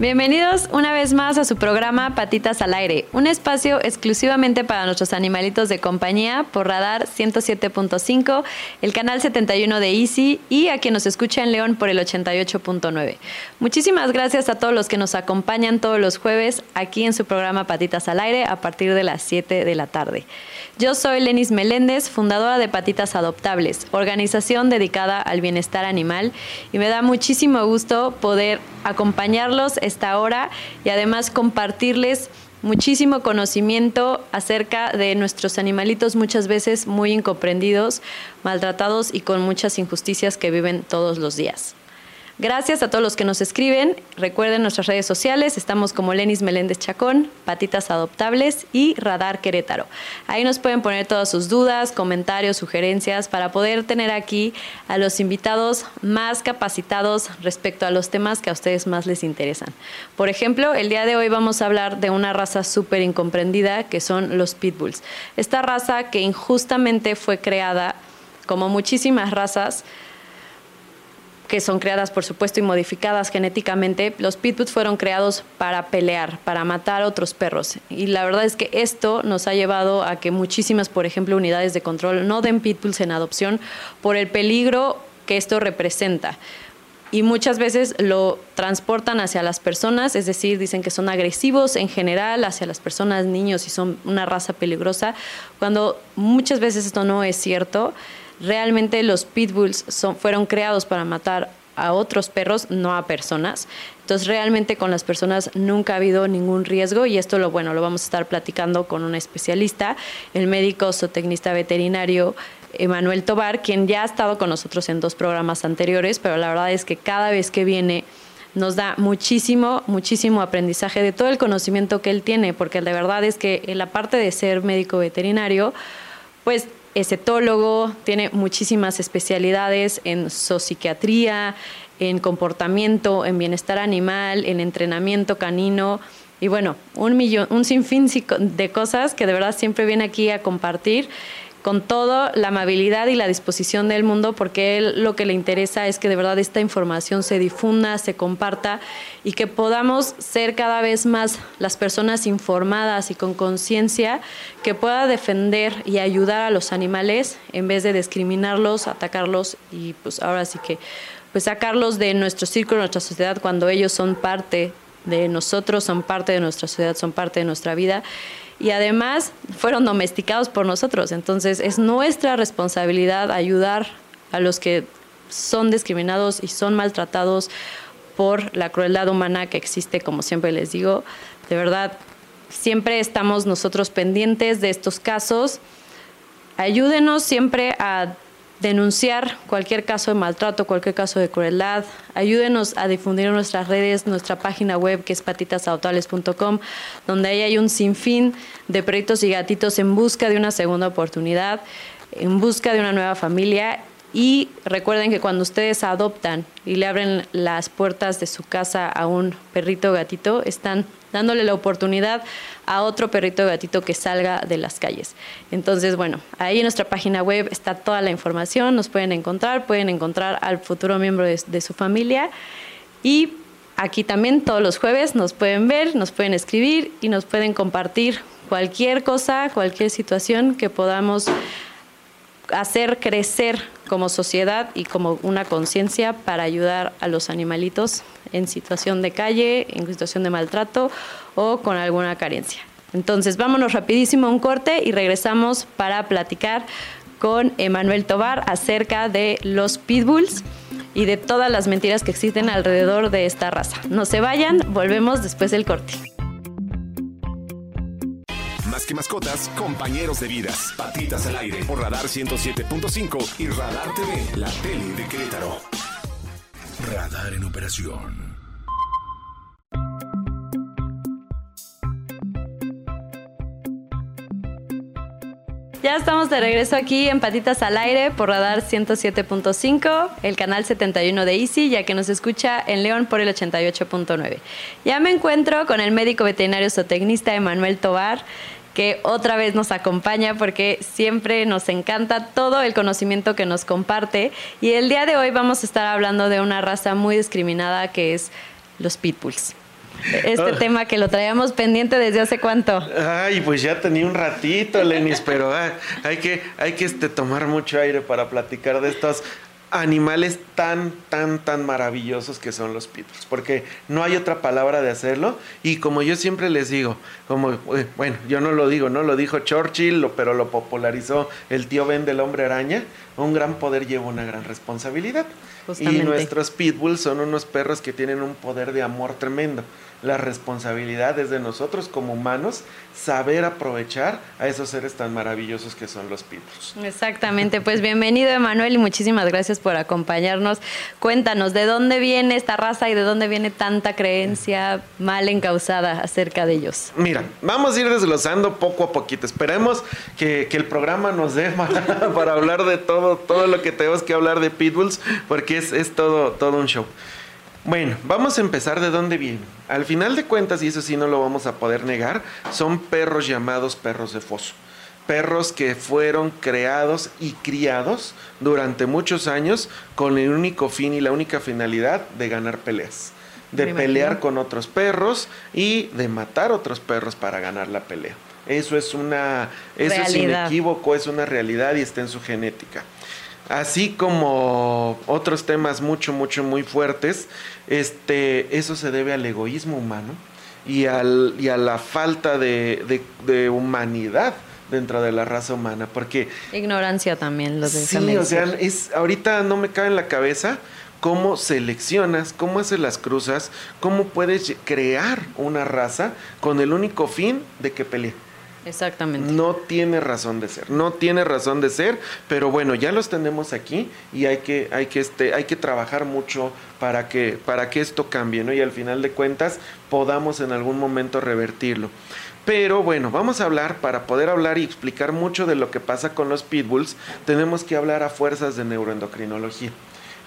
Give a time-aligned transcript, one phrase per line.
[0.00, 5.12] Bienvenidos una vez más a su programa Patitas al Aire, un espacio exclusivamente para nuestros
[5.12, 8.44] animalitos de compañía por Radar 107.5,
[8.80, 13.16] el canal 71 de Easy y a quien nos escucha en León por el 88.9.
[13.58, 17.66] Muchísimas gracias a todos los que nos acompañan todos los jueves aquí en su programa
[17.66, 20.26] Patitas al Aire a partir de las 7 de la tarde.
[20.78, 26.30] Yo soy Lenis Meléndez, fundadora de Patitas Adoptables, organización dedicada al bienestar animal
[26.72, 30.50] y me da muchísimo gusto poder acompañarlos esta hora
[30.84, 32.30] y además compartirles
[32.62, 38.02] muchísimo conocimiento acerca de nuestros animalitos muchas veces muy incomprendidos,
[38.42, 41.74] maltratados y con muchas injusticias que viven todos los días.
[42.40, 43.96] Gracias a todos los que nos escriben.
[44.16, 45.56] Recuerden nuestras redes sociales.
[45.56, 49.86] Estamos como Lenis Meléndez Chacón, Patitas Adoptables y Radar Querétaro.
[50.28, 54.54] Ahí nos pueden poner todas sus dudas, comentarios, sugerencias para poder tener aquí
[54.86, 59.74] a los invitados más capacitados respecto a los temas que a ustedes más les interesan.
[60.16, 63.98] Por ejemplo, el día de hoy vamos a hablar de una raza súper incomprendida que
[63.98, 65.02] son los pitbulls.
[65.36, 67.96] Esta raza que injustamente fue creada
[68.46, 69.84] como muchísimas razas
[71.48, 76.64] que son creadas, por supuesto, y modificadas genéticamente, los pitbulls fueron creados para pelear, para
[76.64, 77.78] matar a otros perros.
[77.88, 81.72] Y la verdad es que esto nos ha llevado a que muchísimas, por ejemplo, unidades
[81.72, 83.60] de control no den pitbulls en adopción
[84.02, 86.38] por el peligro que esto representa.
[87.10, 91.88] Y muchas veces lo transportan hacia las personas, es decir, dicen que son agresivos en
[91.88, 95.14] general hacia las personas, niños y son una raza peligrosa,
[95.58, 97.94] cuando muchas veces esto no es cierto
[98.40, 103.68] realmente los pitbulls son, fueron creados para matar a otros perros, no a personas.
[104.00, 107.82] Entonces, realmente con las personas nunca ha habido ningún riesgo y esto lo bueno, lo
[107.82, 109.96] vamos a estar platicando con un especialista,
[110.34, 112.34] el médico zootecnista veterinario
[112.74, 116.72] Emanuel Tobar, quien ya ha estado con nosotros en dos programas anteriores, pero la verdad
[116.72, 118.04] es que cada vez que viene
[118.54, 123.22] nos da muchísimo, muchísimo aprendizaje de todo el conocimiento que él tiene, porque la verdad
[123.24, 125.72] es que la parte de ser médico veterinario,
[126.44, 126.66] pues
[127.00, 131.54] es etólogo, tiene muchísimas especialidades en zoopsiquiatría,
[132.00, 136.00] en comportamiento, en bienestar animal, en entrenamiento canino
[136.40, 140.42] y bueno, un millón, un sinfín de cosas que de verdad siempre viene aquí a
[140.42, 141.08] compartir
[141.68, 145.86] con toda la amabilidad y la disposición del mundo, porque él lo que le interesa
[145.86, 148.80] es que de verdad esta información se difunda, se comparta
[149.22, 154.22] y que podamos ser cada vez más las personas informadas y con conciencia
[154.62, 160.22] que pueda defender y ayudar a los animales en vez de discriminarlos, atacarlos y pues
[160.22, 160.78] ahora sí que
[161.32, 164.72] pues sacarlos de nuestro círculo, de nuestra sociedad cuando ellos son parte
[165.04, 168.02] de nosotros, son parte de nuestra sociedad, son parte de nuestra vida
[168.60, 171.12] y además fueron domesticados por nosotros.
[171.12, 173.86] Entonces es nuestra responsabilidad ayudar
[174.32, 174.84] a los que
[175.28, 177.50] son discriminados y son maltratados
[178.16, 181.04] por la crueldad humana que existe, como siempre les digo.
[181.48, 181.92] De verdad,
[182.48, 185.60] siempre estamos nosotros pendientes de estos casos.
[186.56, 188.14] Ayúdenos siempre a
[188.60, 191.84] denunciar cualquier caso de maltrato, cualquier caso de crueldad.
[192.14, 196.58] Ayúdenos a difundir nuestras redes, nuestra página web que es patitasadoptables.com,
[197.06, 198.34] donde ahí hay un sinfín
[198.66, 201.60] de perritos y gatitos en busca de una segunda oportunidad,
[202.12, 203.80] en busca de una nueva familia.
[204.14, 209.06] Y recuerden que cuando ustedes adoptan y le abren las puertas de su casa a
[209.06, 212.22] un perrito o gatito, están dándole la oportunidad
[212.66, 215.14] a otro perrito gatito que salga de las calles.
[215.50, 219.88] Entonces, bueno, ahí en nuestra página web está toda la información, nos pueden encontrar, pueden
[219.88, 222.30] encontrar al futuro miembro de, de su familia
[223.02, 223.32] y
[223.76, 228.20] aquí también todos los jueves nos pueden ver, nos pueden escribir y nos pueden compartir
[228.48, 231.26] cualquier cosa, cualquier situación que podamos
[232.52, 238.02] hacer crecer como sociedad y como una conciencia para ayudar a los animalitos
[238.32, 240.90] en situación de calle, en situación de maltrato
[241.34, 242.60] o con alguna carencia.
[242.92, 246.64] Entonces, vámonos rapidísimo a un corte y regresamos para platicar
[247.18, 250.44] con Emanuel Tobar acerca de los pitbulls
[250.94, 253.76] y de todas las mentiras que existen alrededor de esta raza.
[253.88, 256.17] No se vayan, volvemos después del corte
[258.86, 260.72] que mascotas, compañeros de vidas.
[260.76, 265.60] Patitas al aire por Radar 107.5 y Radar TV, la tele de Querétaro.
[266.86, 268.28] Radar en operación.
[275.80, 281.24] Ya estamos de regreso aquí en Patitas al Aire por Radar 107.5, el canal 71
[281.24, 284.38] de Easy, ya que nos escucha en León por el 88.9.
[284.84, 288.24] Ya me encuentro con el médico veterinario zootecnista Emanuel Tobar,
[288.78, 294.30] que otra vez nos acompaña porque siempre nos encanta todo el conocimiento que nos comparte.
[294.60, 298.14] Y el día de hoy vamos a estar hablando de una raza muy discriminada que
[298.14, 298.30] es
[298.78, 299.56] los pitbulls
[300.24, 300.56] este ah.
[300.56, 302.80] tema que lo traíamos pendiente desde hace cuánto.
[302.96, 305.72] Ay, pues ya tenía un ratito, Lenis, pero ah,
[306.04, 309.24] hay que, hay que este, tomar mucho aire para platicar de estos
[309.70, 314.90] animales tan, tan, tan maravillosos que son los pitbulls, porque no hay otra palabra de
[314.90, 315.38] hacerlo.
[315.62, 319.16] Y como yo siempre les digo, como, eh, bueno, yo no lo digo, no lo
[319.16, 322.84] dijo Churchill, pero lo popularizó el tío Ben del hombre araña,
[323.16, 325.26] un gran poder lleva una gran responsabilidad.
[325.78, 329.62] Y nuestros pitbulls son unos perros que tienen un poder de amor tremendo
[330.02, 332.62] la responsabilidad es de nosotros como humanos
[332.94, 336.74] saber aprovechar a esos seres tan maravillosos que son los pitbulls.
[336.84, 340.58] Exactamente, pues bienvenido Emanuel y muchísimas gracias por acompañarnos.
[340.98, 346.46] Cuéntanos, ¿de dónde viene esta raza y de dónde viene tanta creencia mal encausada acerca
[346.46, 346.92] de ellos?
[346.96, 349.26] Mira, vamos a ir desglosando poco a poquito.
[349.26, 349.84] Esperemos
[350.16, 351.50] que, el programa nos dé
[352.14, 355.94] para, hablar de todo, todo lo que tenemos que hablar de pitbulls, porque es, es
[355.94, 356.86] todo, todo un show.
[357.64, 359.40] Bueno, vamos a empezar de dónde viene.
[359.68, 363.26] Al final de cuentas, y eso sí no lo vamos a poder negar, son perros
[363.26, 364.54] llamados perros de foso.
[365.06, 371.12] Perros que fueron creados y criados durante muchos años con el único fin y la
[371.12, 373.12] única finalidad de ganar peleas.
[373.52, 378.14] De pelear con otros perros y de matar otros perros para ganar la pelea.
[378.46, 382.82] Eso es una, eso es inequívoco, es una realidad y está en su genética
[383.48, 387.28] así como otros temas mucho, mucho, muy fuertes,
[387.66, 390.14] este, eso se debe al egoísmo humano
[390.66, 394.34] y, al, y a la falta de, de, humanidad
[394.70, 396.28] dentro de la raza humana, porque...
[396.52, 400.58] Ignorancia también, lo de Sí, o sea, es, ahorita no me cabe en la cabeza
[401.00, 407.42] cómo seleccionas, cómo haces las cruzas, cómo puedes crear una raza con el único fin
[407.60, 408.14] de que pelee.
[408.68, 409.32] Exactamente.
[409.32, 413.52] No tiene razón de ser, no tiene razón de ser, pero bueno, ya los tenemos
[413.52, 417.80] aquí y hay que, hay que, este, hay que trabajar mucho para que, para que
[417.80, 418.52] esto cambie, ¿no?
[418.52, 421.88] Y al final de cuentas podamos en algún momento revertirlo.
[422.44, 426.14] Pero bueno, vamos a hablar, para poder hablar y explicar mucho de lo que pasa
[426.14, 429.70] con los pitbulls, tenemos que hablar a fuerzas de neuroendocrinología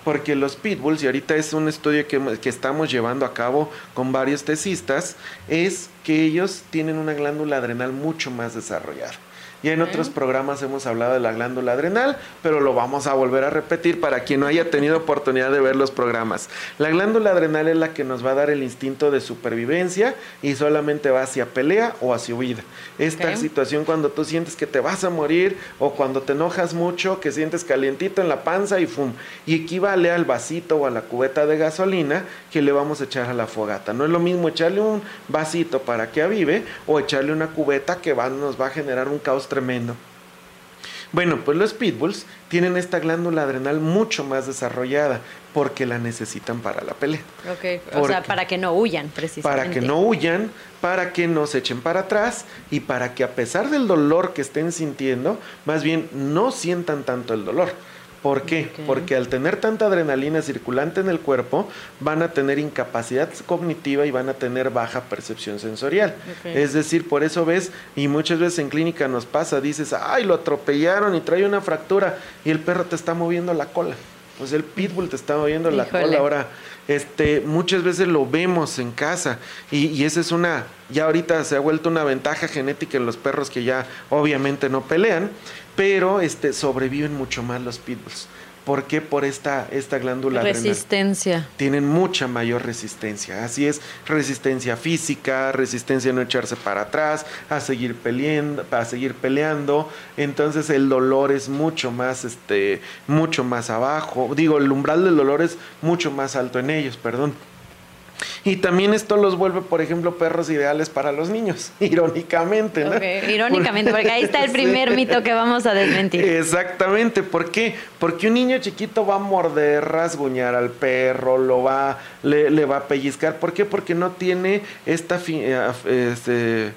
[0.03, 4.11] porque los pitbulls, y ahorita es un estudio que, que, estamos llevando a cabo con
[4.11, 5.15] varios tesistas,
[5.47, 9.13] es que ellos tienen una glándula adrenal mucho más desarrollada.
[9.63, 13.43] Ya en otros programas hemos hablado de la glándula adrenal, pero lo vamos a volver
[13.43, 16.49] a repetir para quien no haya tenido oportunidad de ver los programas.
[16.79, 20.55] La glándula adrenal es la que nos va a dar el instinto de supervivencia y
[20.55, 22.63] solamente va hacia pelea o hacia huida.
[22.97, 27.19] Esta situación cuando tú sientes que te vas a morir o cuando te enojas mucho,
[27.19, 29.13] que sientes calientito en la panza y fum.
[29.45, 33.29] Y equivale al vasito o a la cubeta de gasolina que le vamos a echar
[33.29, 33.93] a la fogata.
[33.93, 38.13] No es lo mismo echarle un vasito para que avive o echarle una cubeta que
[38.13, 39.97] va, nos va a generar un caos tremendo.
[41.11, 45.19] Bueno, pues los pitbulls tienen esta glándula adrenal mucho más desarrollada
[45.53, 47.19] porque la necesitan para la pelea.
[47.51, 49.61] Ok, o sea, para que no huyan, precisamente.
[49.63, 53.35] Para que no huyan, para que no se echen para atrás y para que a
[53.35, 57.73] pesar del dolor que estén sintiendo, más bien no sientan tanto el dolor.
[58.21, 58.71] ¿Por qué?
[58.85, 61.67] Porque al tener tanta adrenalina circulante en el cuerpo,
[61.99, 66.13] van a tener incapacidad cognitiva y van a tener baja percepción sensorial.
[66.43, 70.35] Es decir, por eso ves, y muchas veces en clínica nos pasa, dices, ay, lo
[70.35, 73.95] atropellaron y trae una fractura y el perro te está moviendo la cola.
[74.37, 76.17] Pues el pitbull te está moviendo la cola.
[76.17, 76.47] Ahora,
[76.87, 79.39] este, muchas veces lo vemos en casa
[79.71, 83.17] y, y esa es una, ya ahorita se ha vuelto una ventaja genética en los
[83.17, 85.29] perros que ya obviamente no pelean
[85.81, 88.27] pero este, sobreviven mucho más los pitbulls.
[88.65, 89.01] ¿Por qué?
[89.01, 91.49] Por esta, esta glándula Resistencia.
[91.57, 93.43] Tienen mucha mayor resistencia.
[93.43, 99.15] Así es, resistencia física, resistencia a no echarse para atrás, a seguir peleando, a seguir
[99.15, 99.89] peleando.
[100.17, 104.33] Entonces el dolor es mucho más, este, mucho más abajo.
[104.35, 107.33] Digo, el umbral del dolor es mucho más alto en ellos, perdón.
[108.43, 112.93] Y también esto los vuelve, por ejemplo, perros ideales para los niños, irónicamente, ¿no?
[113.31, 116.23] irónicamente, porque ahí está el primer mito que vamos a desmentir.
[116.23, 117.75] Exactamente, ¿por qué?
[117.99, 122.87] Porque un niño chiquito va a morder, rasguñar al perro, lo va, le, va a
[122.87, 123.37] pellizcar.
[123.37, 123.65] ¿Por qué?
[123.65, 125.71] Porque no tiene esta eh,
[126.11, 126.73] este,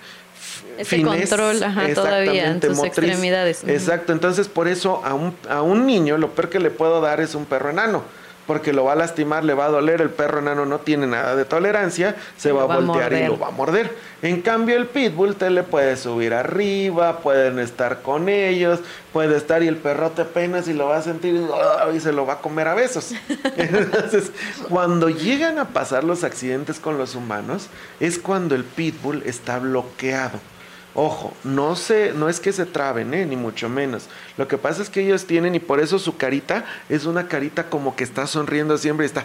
[0.78, 1.60] ese control
[1.94, 3.64] todavía en sus extremidades.
[3.66, 7.20] Exacto, entonces por eso a un, a un niño lo peor que le puedo dar
[7.20, 8.02] es un perro enano
[8.46, 11.36] porque lo va a lastimar, le va a doler, el perro enano no tiene nada
[11.36, 13.94] de tolerancia, se va a voltear y lo va a morder.
[14.22, 18.80] En cambio el pitbull te le puede subir arriba, pueden estar con ellos,
[19.12, 21.40] puede estar y el perro te apenas y lo va a sentir
[21.94, 23.12] y se lo va a comer a besos.
[23.56, 24.32] Entonces,
[24.68, 27.68] cuando llegan a pasar los accidentes con los humanos,
[28.00, 30.38] es cuando el pitbull está bloqueado.
[30.94, 33.26] Ojo, no, se, no es que se traben, ¿eh?
[33.26, 34.06] ni mucho menos.
[34.36, 37.68] Lo que pasa es que ellos tienen, y por eso su carita es una carita
[37.68, 39.24] como que está sonriendo siempre y está...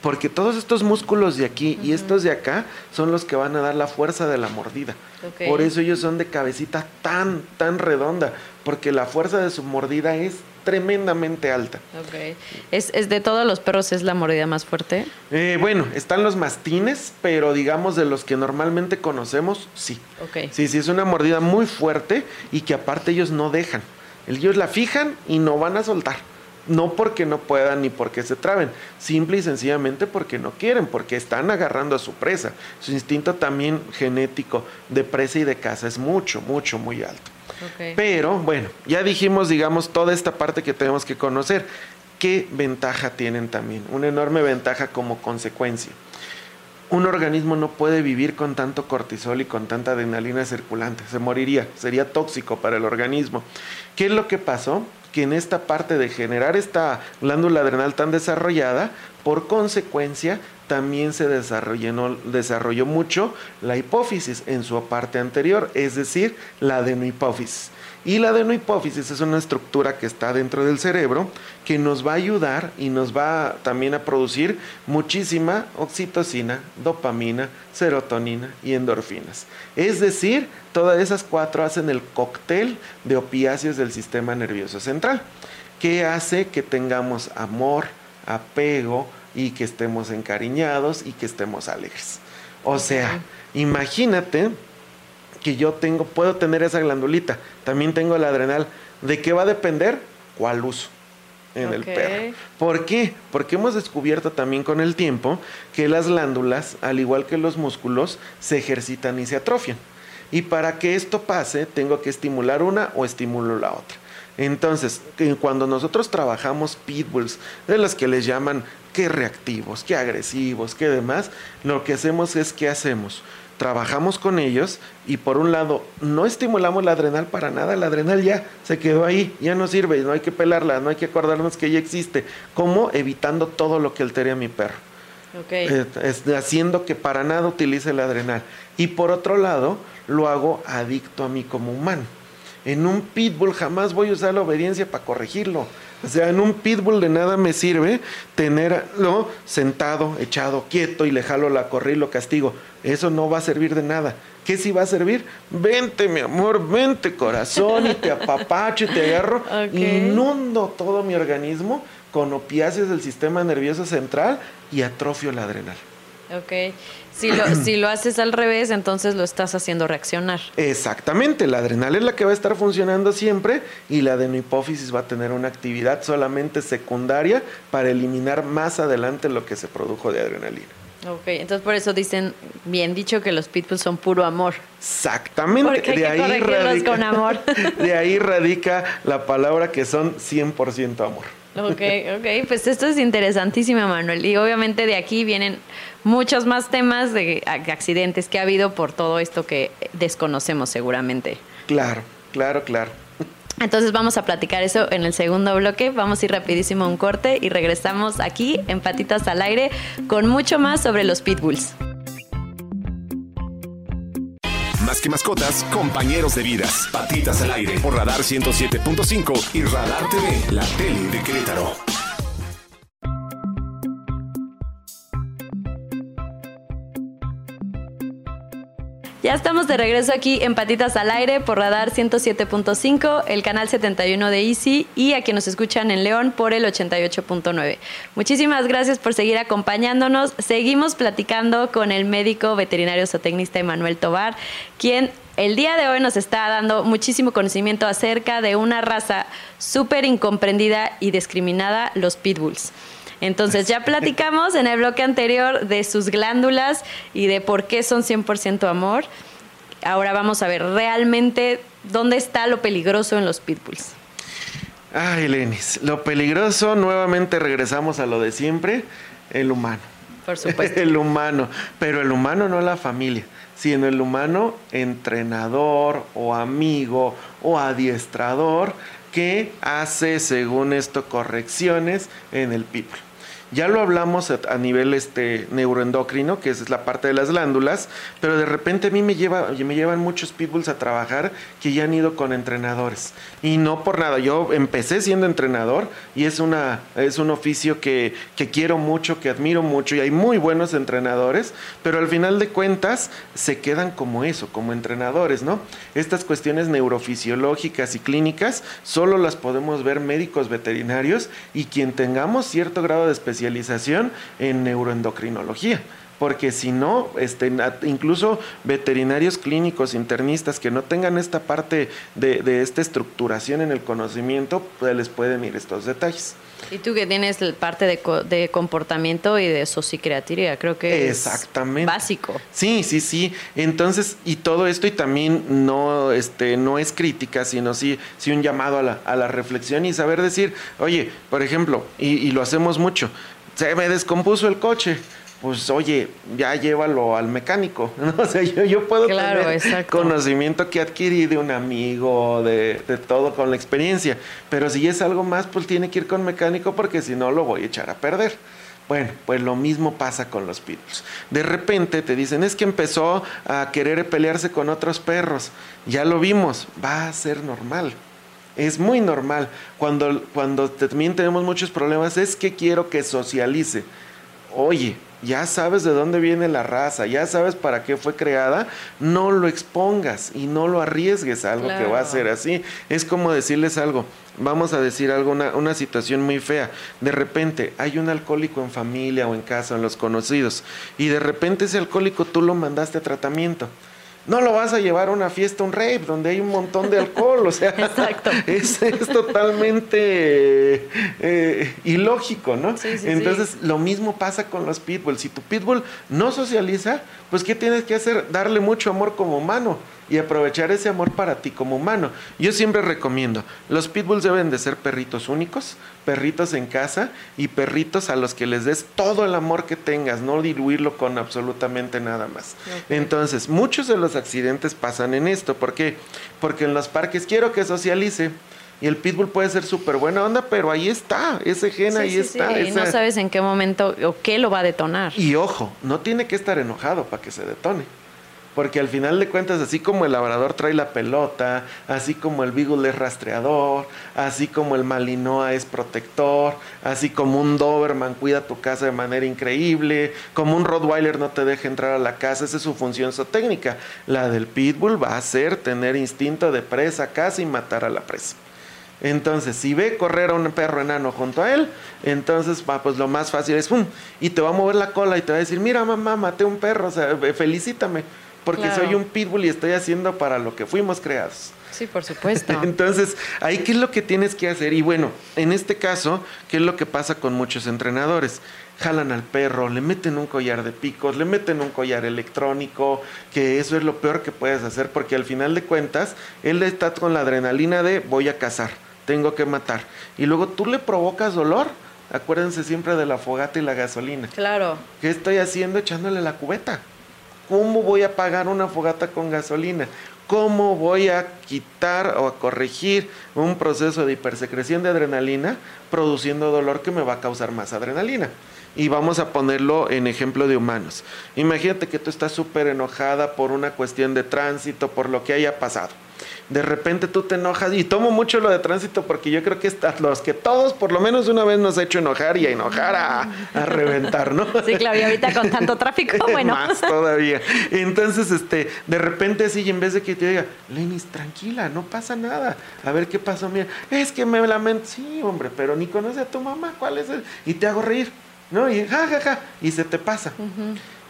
[0.00, 3.60] Porque todos estos músculos de aquí y estos de acá son los que van a
[3.60, 4.94] dar la fuerza de la mordida.
[5.48, 8.32] Por eso ellos son de cabecita tan, tan redonda,
[8.64, 11.80] porque la fuerza de su mordida es tremendamente alta.
[12.06, 12.36] Okay.
[12.70, 15.06] ¿Es, de todos los perros es la mordida más fuerte?
[15.30, 19.98] Eh, bueno, están los mastines, pero digamos de los que normalmente conocemos, sí.
[20.28, 20.50] Okay.
[20.52, 23.82] Sí, sí, es una mordida muy fuerte y que aparte ellos no dejan.
[24.26, 26.16] Ellos la fijan y no van a soltar.
[26.66, 31.16] No porque no puedan ni porque se traben, simple y sencillamente porque no quieren, porque
[31.16, 32.52] están agarrando a su presa.
[32.80, 37.30] Su instinto también genético de presa y de caza es mucho, mucho, muy alto.
[37.96, 41.66] Pero bueno, ya dijimos, digamos, toda esta parte que tenemos que conocer.
[42.18, 43.84] ¿Qué ventaja tienen también?
[43.92, 45.92] Una enorme ventaja como consecuencia.
[46.90, 51.04] Un organismo no puede vivir con tanto cortisol y con tanta adrenalina circulante.
[51.10, 53.44] Se moriría, sería tóxico para el organismo.
[53.94, 54.84] ¿Qué es lo que pasó?
[55.12, 58.90] Que en esta parte de generar esta glándula adrenal tan desarrollada,
[59.22, 66.76] por consecuencia, también se desarrolló, mucho la hipófisis en su parte anterior, es decir, la
[66.76, 67.70] adenohipófisis.
[68.04, 71.28] Y la adenohipófisis es una estructura que está dentro del cerebro
[71.64, 78.54] que nos va a ayudar y nos va también a producir muchísima oxitocina, dopamina, serotonina
[78.62, 79.46] y endorfinas.
[79.74, 85.22] Es decir, todas esas cuatro hacen el cóctel de opiáceos del sistema nervioso central,
[85.80, 87.88] que hace que tengamos amor,
[88.26, 92.20] apego, y que estemos encariñados y que estemos alegres.
[92.64, 93.20] O sea,
[93.54, 94.50] imagínate
[95.42, 98.66] que yo tengo, puedo tener esa glandulita, también tengo el adrenal.
[99.02, 100.00] ¿De qué va a depender?
[100.36, 100.90] ¿Cuál uso?
[101.54, 102.34] en el perro.
[102.58, 103.14] ¿Por qué?
[103.32, 105.38] Porque hemos descubierto también con el tiempo
[105.74, 109.76] que las glándulas, al igual que los músculos, se ejercitan y se atrofian.
[110.30, 113.96] Y para que esto pase, tengo que estimular una o estimulo la otra.
[114.38, 115.02] Entonces,
[115.40, 121.30] cuando nosotros trabajamos pitbulls, de los que les llaman qué reactivos, qué agresivos, qué demás,
[121.64, 123.22] lo que hacemos es que hacemos
[123.58, 128.22] trabajamos con ellos y por un lado no estimulamos la adrenal para nada, la adrenal
[128.22, 131.56] ya se quedó ahí, ya no sirve, no hay que pelarla, no hay que acordarnos
[131.56, 134.76] que ya existe, como evitando todo lo que altere a mi perro.
[135.44, 135.86] Okay.
[136.34, 138.42] haciendo que para nada utilice la adrenal.
[138.78, 139.76] Y por otro lado,
[140.06, 142.02] lo hago adicto a mí como humano.
[142.64, 145.66] En un pitbull jamás voy a usar la obediencia para corregirlo.
[146.04, 148.00] O sea, en un pitbull de nada me sirve
[148.34, 152.54] tenerlo sentado, echado, quieto y le jalo la correa y lo castigo.
[152.84, 154.14] Eso no va a servir de nada.
[154.44, 155.24] ¿Qué sí va a servir?
[155.50, 159.44] Vente, mi amor, vente, corazón, y te apapacho y te agarro.
[159.72, 164.40] Inundo todo mi organismo con opiáceos del sistema nervioso central
[164.72, 165.76] y atrofio la adrenal.
[166.34, 166.74] Ok.
[167.18, 170.40] Si lo, si lo haces al revés, entonces lo estás haciendo reaccionar.
[170.56, 175.00] Exactamente, la adrenal es la que va a estar funcionando siempre y la adenohipófisis va
[175.00, 180.20] a tener una actividad solamente secundaria para eliminar más adelante lo que se produjo de
[180.20, 180.66] adrenalina.
[181.06, 182.34] Ok, entonces por eso dicen,
[182.64, 184.54] bien dicho, que los pitbulls son puro amor.
[184.78, 185.70] Exactamente.
[185.70, 187.38] Porque de ahí radica, con amor.
[187.78, 191.37] De ahí radica la palabra que son 100% amor.
[191.56, 191.82] Ok,
[192.18, 194.24] ok, pues esto es interesantísimo, Manuel.
[194.24, 195.58] Y obviamente de aquí vienen
[196.04, 201.38] muchos más temas de accidentes que ha habido por todo esto que desconocemos seguramente.
[201.66, 202.02] Claro,
[202.32, 202.90] claro, claro.
[203.60, 205.90] Entonces vamos a platicar eso en el segundo bloque.
[205.90, 209.70] Vamos a ir rapidísimo a un corte y regresamos aquí en Patitas al Aire
[210.06, 211.74] con mucho más sobre los pitbulls.
[214.88, 216.88] Más que mascotas, compañeros de vidas.
[216.90, 222.07] Patitas al Aire por Radar 107.5 y Radar TV, la tele de Querétaro.
[229.20, 234.30] Ya estamos de regreso aquí en Patitas al Aire por Radar 107.5, el canal 71
[234.30, 237.78] de Easy y a quienes nos escuchan en León por el 88.9.
[238.14, 240.34] Muchísimas gracias por seguir acompañándonos.
[240.38, 244.36] Seguimos platicando con el médico veterinario zootecnista Emanuel Tobar,
[244.78, 249.26] quien el día de hoy nos está dando muchísimo conocimiento acerca de una raza
[249.58, 252.72] súper incomprendida y discriminada, los pitbulls.
[253.20, 256.84] Entonces ya platicamos en el bloque anterior de sus glándulas
[257.14, 259.04] y de por qué son 100% amor.
[259.84, 263.92] Ahora vamos a ver realmente dónde está lo peligroso en los pitbulls.
[264.94, 268.84] Ay, Lenis, lo peligroso, nuevamente regresamos a lo de siempre,
[269.30, 269.80] el humano.
[270.24, 270.80] Por supuesto.
[270.80, 271.48] el humano,
[271.78, 278.74] pero el humano no la familia, sino el humano entrenador o amigo o adiestrador
[279.12, 283.07] que hace, según esto, correcciones en el people.
[283.50, 287.88] Ya lo hablamos a, nivel este neuroendocrino, que es la parte de las glándulas,
[288.20, 291.84] pero de repente a mí me, lleva, me llevan muchos pitbulls a trabajar que ya
[291.84, 293.14] han ido con entrenadores.
[293.42, 298.12] Y no por nada, yo empecé siendo entrenador y es, una, es un oficio que,
[298.36, 302.48] que quiero mucho, que admiro mucho y hay muy buenos entrenadores, pero al final de
[302.48, 305.58] cuentas se quedan como eso, como entrenadores, ¿no?
[305.94, 312.82] Estas cuestiones neurofisiológicas y clínicas solo las podemos ver médicos veterinarios y quien tengamos cierto
[312.82, 315.80] grado de especialización especialización en neuroendocrinología
[316.18, 322.80] porque si no, este, incluso veterinarios clínicos, internistas que no tengan esta parte de, esta
[322.80, 326.34] estructuración en el conocimiento, pues les pueden ir estos detalles.
[326.72, 331.82] Y tú que tienes parte de, comportamiento y de sociocreatividad, creo que Exactamente.
[331.82, 332.40] es básico.
[332.52, 333.32] Sí, sí, sí.
[333.54, 338.42] Entonces, y todo esto, y también no, este, no es crítica, sino sí, sí un
[338.42, 342.78] llamado a la, a la reflexión y saber decir, oye, por ejemplo, y, lo hacemos
[342.78, 343.10] mucho,
[343.54, 344.98] se me descompuso el coche
[345.40, 348.14] pues oye, ya llévalo al mecánico, ¿no?
[348.22, 353.50] O sea, yo, puedo tener conocimiento que adquirí de un amigo, de, de, todo con
[353.50, 354.18] la experiencia,
[354.50, 357.44] pero si es algo más, pues tiene que ir con mecánico porque si no lo
[357.44, 358.36] voy a echar a perder.
[358.88, 361.04] Bueno, pues lo mismo pasa con los pitbulls.
[361.30, 365.50] De repente te dicen, es que empezó a querer pelearse con otros perros.
[365.84, 367.92] Ya lo vimos, va a ser normal.
[368.56, 369.50] Es muy normal.
[369.76, 373.84] Cuando, cuando también tenemos muchos problemas, es que quiero que socialice.
[374.56, 378.68] Oye, ya sabes de dónde viene la raza, ya sabes para qué fue creada,
[379.00, 382.62] no lo expongas y no lo arriesgues a algo que va a ser así.
[382.88, 384.04] Es como decirles algo,
[384.38, 386.70] vamos a decir algo, una, una, situación muy fea.
[387.00, 390.64] De repente hay un alcohólico en familia o en casa, en los conocidos,
[390.96, 393.68] y de repente ese alcohólico tú lo mandaste a tratamiento
[394.28, 396.98] no lo vas a llevar a una fiesta, un rave, donde hay un montón de
[396.98, 397.74] alcohol, o sea,
[398.46, 398.78] Es,
[399.12, 400.88] totalmente
[401.20, 402.74] eh, ilógico, ¿no?
[403.04, 405.20] Entonces, lo mismo pasa con los pitbulls.
[405.20, 408.26] Si tu pitbull no socializa, pues ¿qué tienes que hacer?
[408.30, 409.78] Darle mucho amor como humano
[410.10, 412.10] y aprovechar ese amor para ti como humano.
[412.38, 418.10] Yo siempre recomiendo, los pitbulls deben de ser perritos únicos, perritos en casa y perritos
[418.10, 422.28] a los que les des todo el amor que tengas, no diluirlo con absolutamente nada
[422.28, 422.56] más.
[422.88, 425.96] Entonces, muchos de los accidentes pasan en esto, ¿por qué?
[426.40, 428.30] Porque en los parques quiero que socialice.
[428.80, 432.60] Y el pitbull puede ser súper buena onda, pero ahí está, ese gen ahí está.
[432.60, 435.12] Y no sabes en qué momento o qué lo va a detonar.
[435.18, 437.97] Y ojo, no tiene que estar enojado para que se detone
[438.58, 442.50] porque al final de cuentas, así como el labrador trae la pelota, así como el
[442.50, 448.60] beagle es rastreador, así como el malinois es protector, así como un doberman cuida tu
[448.60, 452.56] casa de manera increíble, como un rottweiler no te deja entrar a la casa, esa
[452.56, 453.76] es su función técnica.
[454.08, 458.00] La del pitbull va a ser tener instinto de presa, casa y matar a la
[458.00, 458.34] presa.
[459.00, 461.68] Entonces, si ve correr a un perro enano junto a él,
[462.02, 463.84] entonces va, pues lo más fácil es ¡pum!
[464.18, 466.44] Y te va a mover la cola y te va a decir, mira mamá, maté
[466.44, 468.02] un perro, o sea, felicítame
[468.44, 471.52] porque soy un pitbull y estoy haciendo para lo que fuimos creados.
[471.70, 472.58] Sí, por supuesto.
[472.62, 474.72] Entonces, ahí qué es lo que tienes que hacer.
[474.72, 478.40] Y bueno, en este caso, ¿qué es lo que pasa con muchos entrenadores?
[478.80, 483.58] Jalan al perro, le meten un collar de picos, le meten un collar electrónico, que
[483.58, 487.12] eso es lo peor que puedes hacer, porque al final de cuentas, él está con
[487.12, 488.70] la adrenalina de voy a cazar,
[489.04, 489.82] tengo que matar.
[490.16, 491.66] Y luego tú le provocas dolor.
[492.10, 494.28] Acuérdense siempre de la fogata y la gasolina.
[494.28, 494.78] Claro.
[495.00, 495.78] ¿Qué estoy haciendo?
[495.78, 496.80] Echándole la cubeta.
[497.48, 499.88] ¿Cómo voy a pagar una fogata con gasolina?
[500.26, 505.56] ¿Cómo voy a quitar o a corregir un proceso de hipersecreción de adrenalina
[505.90, 508.28] produciendo dolor que me va a causar más adrenalina?
[508.76, 511.02] Y vamos a ponerlo en ejemplo de humanos.
[511.36, 515.58] Imagínate que tú estás súper enojada por una cuestión de tránsito, por lo que haya
[515.58, 515.90] pasado
[516.48, 519.68] de repente tú te enojas y tomo mucho lo de tránsito porque yo creo que
[519.68, 522.50] estás los que todos por lo menos una vez nos ha hecho enojar y a
[522.50, 524.46] enojar a, reventar, ¿no?
[524.64, 526.54] Sí, y ahorita con tanto tráfico, bueno.
[526.54, 527.40] Más todavía.
[527.70, 531.82] Entonces, este, de repente así, y en vez de que te diga, Lenis, tranquila, no
[531.82, 532.56] pasa nada.
[532.84, 534.86] A ver qué pasó, mira, es que me lamento.
[534.86, 537.24] Sí, hombre, pero ni conoce a tu mamá, ¿cuál es el?
[537.44, 538.10] Y te hago reír,
[538.50, 538.70] ¿no?
[538.70, 540.32] Y ja, ja, ja, y se te pasa.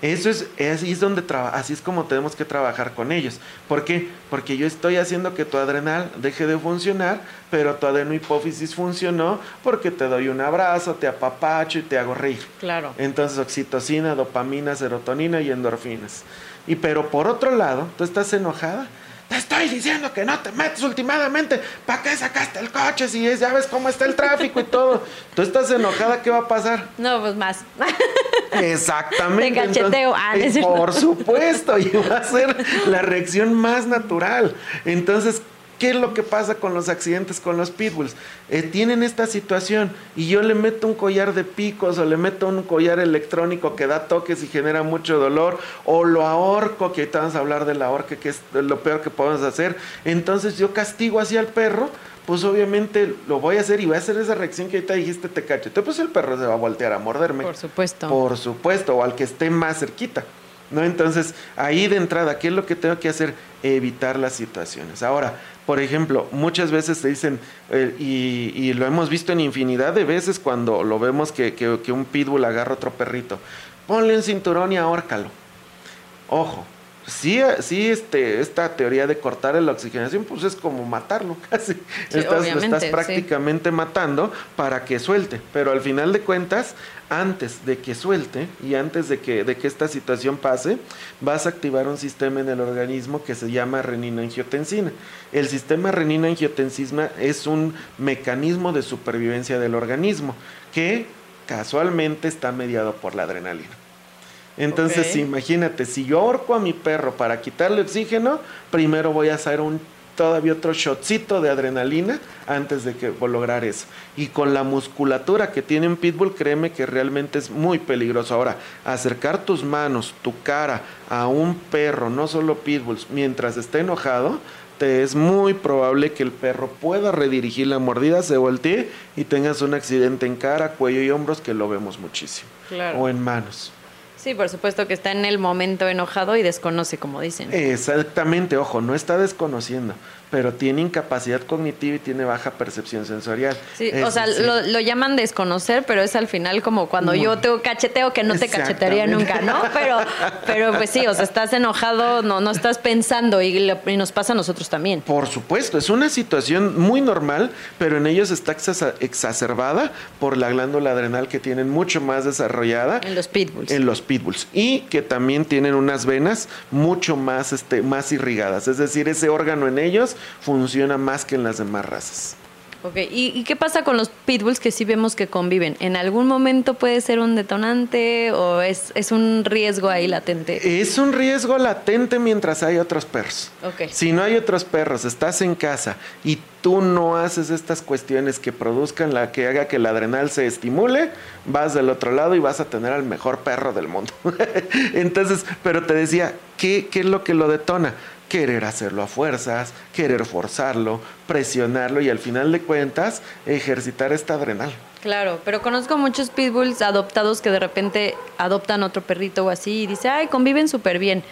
[0.01, 3.41] Eso es, así es donde así es como tenemos que trabajar con ellos.
[3.69, 4.09] ¿Por qué?
[4.31, 9.91] Porque yo estoy haciendo que tu adrenal deje de funcionar, pero tu adenohipófisis funcionó porque
[9.91, 12.45] te doy un abrazo, te apapacho y te hago reír.
[12.61, 12.95] Claro.
[12.97, 16.23] Entonces oxitocina, dopamina, serotonina y endorfinas.
[16.69, 18.87] Y pero por otro lado, tú estás enojada
[19.29, 23.53] te estoy diciendo que no te metes últimamente, ¿para qué sacaste el coche si ya
[23.53, 25.05] ves cómo está el tráfico y todo?
[25.35, 26.89] Tú estás enojada, ¿qué va a pasar?
[26.97, 27.59] No, pues más.
[28.53, 29.61] Exactamente.
[29.61, 30.15] Te cacheteo.
[30.15, 30.75] Ah, ¿no es Entonces, cierto?
[30.75, 34.55] por supuesto, y va a ser la reacción más natural.
[34.85, 35.43] Entonces,
[35.79, 38.15] ¿qué es lo que pasa con los accidentes con los pitbulls?
[38.49, 42.49] Eh, tienen esta situación y yo le meto un collar de picos o le meto
[42.49, 47.21] un collar electrónico que da toques y genera mucho dolor o lo ahorco, que ahorita
[47.21, 49.77] vamos a hablar del ahorque, que es lo peor que podemos hacer.
[50.05, 51.91] Entonces yo castigo así al perro
[52.29, 55.31] pues obviamente lo voy a hacer y voy a hacer esa reacción que ahorita dijiste
[55.31, 57.43] te cacheteo, pues el perro se va a voltear a morderme.
[57.43, 58.07] Por supuesto.
[58.07, 60.25] Por supuesto, o al que esté más cerquita.
[60.71, 60.85] ¿No?
[60.85, 63.33] Entonces, ahí de entrada, ¿qué es lo que tengo que hacer?
[63.63, 65.03] Evitar las situaciones.
[65.03, 70.05] Ahora, por ejemplo, muchas veces te dicen, eh, y, lo hemos visto en infinidad de
[70.05, 73.39] veces cuando lo vemos que, que- que un pitbull agarra otro perrito,
[73.87, 75.29] ponle un cinturón y ahórcalo.
[76.31, 76.65] Ojo,
[77.09, 81.75] sí, sí este, esta teoría de cortar la oxigenación, pues es como matarlo casi.
[82.09, 82.91] Sí, estás, lo estás sí.
[82.91, 85.41] prácticamente matando para que suelte.
[85.53, 86.75] Pero al final de cuentas,
[87.11, 90.79] antes de que suelte y antes de que, de que esta situación pase,
[91.21, 94.93] vas a activar un sistema en el organismo que se llama renina-angiotensina.
[95.33, 100.35] El sistema renina-angiotensina es un mecanismo de supervivencia del organismo
[100.73, 101.07] que
[101.47, 103.88] casualmente está mediado por la adrenalina.
[104.59, 108.41] Entonces, imagínate, si yo ahorco a mi perro para quitarle oxígeno,
[108.71, 109.81] primero voy a hacer un
[110.19, 112.19] todavía otro shotcito de adrenalina
[112.49, 113.87] antes de que lograr eso.
[114.17, 118.35] Y con la musculatura que tiene un pitbull, créeme que realmente es muy peligroso.
[118.35, 124.41] Ahora, acercar tus manos, tu cara a un perro, no solo pitbulls, mientras esté enojado,
[124.79, 129.63] te es muy probable que el perro pueda redirigir la mordida, se voltee y tengas
[129.63, 132.51] un accidente en cara, cuello y hombros que lo vemos muchísimo.
[132.69, 132.99] Claro.
[132.99, 133.73] O en manos.
[134.29, 137.49] Sí, por supuesto que está en el momento enojado y desconoce, como dicen.
[137.51, 139.95] Exactamente, ojo, no está desconociendo,
[140.31, 143.57] pero tiene incapacidad cognitiva y tiene baja percepción sensorial.
[143.77, 144.43] Sí, o sea, sí.
[144.43, 148.37] lo, lo llaman desconocer, pero es al final como cuando yo te cacheteo que no
[148.39, 149.41] te cachetearía nunca.
[149.41, 149.55] ¿no?
[149.73, 149.99] Pero,
[150.47, 154.13] pero pues sí, o sea, estás enojado, no, no estás pensando y, lo- y nos
[154.13, 155.01] pasa a nosotros también.
[155.01, 158.55] Por supuesto, es una situación muy normal, pero en ellos está
[159.01, 163.71] exacerbada por la glándula adrenal que tienen mucho más desarrollada En los pitbulls.
[163.71, 168.69] en los pitbulls y que también tienen unas venas mucho más, este, más irrigadas.
[168.69, 172.37] Es decir, ese órgano en ellos funciona más que en las demás razas.
[172.85, 175.77] Ok, ¿Y, y qué pasa con los pitbulls que sí vemos que conviven?
[175.81, 180.81] ¿En algún momento puede ser un detonante o es, es un riesgo ahí latente?
[180.81, 183.51] Es un riesgo latente mientras hay otros perros.
[183.65, 183.91] Ok.
[183.91, 188.53] Si no hay otros perros, estás en casa y tú no haces estas cuestiones que
[188.53, 191.11] produzcan la que haga que el adrenal se estimule,
[191.47, 194.13] vas del otro lado y vas a tener al mejor perro del mundo.
[194.95, 197.95] Entonces, pero te decía, ¿qué, qué es lo que lo detona?
[198.29, 204.71] Querer hacerlo a fuerzas, querer forzarlo, presionarlo y al final de cuentas ejercitar esta adrenal.
[205.03, 209.87] Claro, pero conozco muchos pitbulls adoptados que de repente adoptan otro perrito o así y
[209.87, 211.23] dice, ay, conviven súper bien.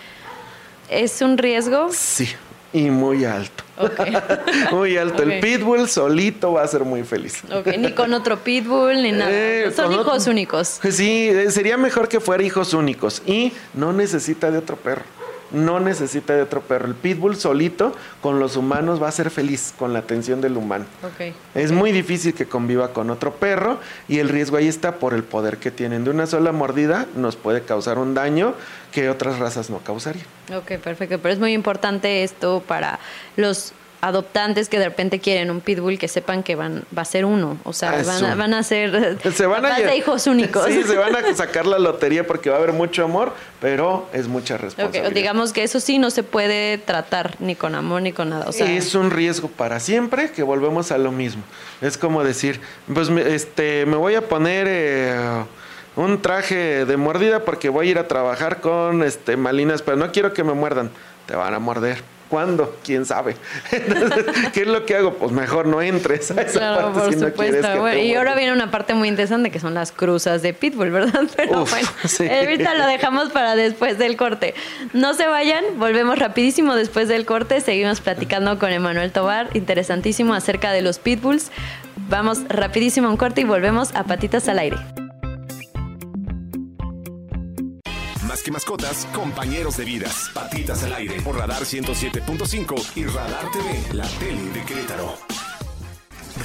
[0.88, 1.88] ¿Es un riesgo?
[1.92, 2.28] Sí,
[2.72, 3.64] y muy alto.
[4.72, 5.22] Muy alto.
[5.22, 7.42] El pitbull solito va a ser muy feliz.
[7.52, 9.30] Ok, ni con otro pitbull ni nada.
[9.30, 10.80] Eh, Son con hijos otro- únicos.
[10.90, 15.02] Sí, eh, sería mejor que fuera hijos únicos y no necesita de otro perro.
[15.50, 16.86] No necesita de otro perro.
[16.86, 20.84] El pitbull solito con los humanos va a ser feliz con la atención del humano.
[21.54, 23.78] Es muy difícil que conviva con otro perro
[24.08, 26.04] y el riesgo ahí está por el poder que tienen.
[26.04, 28.54] De una sola mordida nos puede causar un daño
[28.92, 30.26] que otras razas no causarían.
[30.54, 31.18] Ok, perfecto.
[31.18, 32.98] Pero es muy importante esto para
[33.36, 33.72] los
[34.08, 37.58] adoptantes que de repente quieren un pitbull que sepan que van va a ser uno,
[37.64, 40.64] o sea, Ah, van a, van a ser Se van a de hijos únicos.
[40.66, 44.28] Sí, se van a sacar la lotería porque va a haber mucho amor, pero es
[44.28, 45.12] mucha responsabilidad.
[45.12, 48.52] digamos que eso sí no se puede tratar ni con amor ni con nada, o
[48.52, 51.42] sea, es un riesgo para siempre que volvemos a lo mismo.
[51.80, 52.60] Es como decir,
[52.92, 55.16] pues me- este, me voy a poner eh,
[55.96, 60.12] un traje de mordida porque voy a ir a trabajar con este, malinas, pero no
[60.12, 60.90] quiero que me muerdan.
[61.26, 62.02] Te van a morder.
[62.28, 62.76] ¿Cuándo?
[62.84, 63.36] ¿Quién sabe?
[63.70, 65.14] Entonces, ¿qué es lo que hago?
[65.14, 67.62] Pues mejor no entres a esa Claro, parte por si no supuesto.
[67.72, 70.52] que Bueno, te y ahora viene una parte muy interesante que son las cruzas de
[70.52, 71.22] Pitbull, ¿verdad?
[71.36, 72.28] Pero Uf, bueno, sí.
[72.28, 74.54] ahorita lo dejamos para después del corte.
[74.92, 77.60] No se vayan, volvemos rapidísimo después del corte.
[77.60, 81.50] Seguimos platicando con Emanuel Tobar, interesantísimo acerca de los Pitbulls.
[82.08, 85.05] Vamos rapidísimo a un corte y volvemos a Patitas al Aire.
[88.46, 90.30] Que mascotas, compañeros de vidas.
[90.32, 95.18] Patitas al aire por Radar 107.5 y Radar TV, la tele de Querétaro.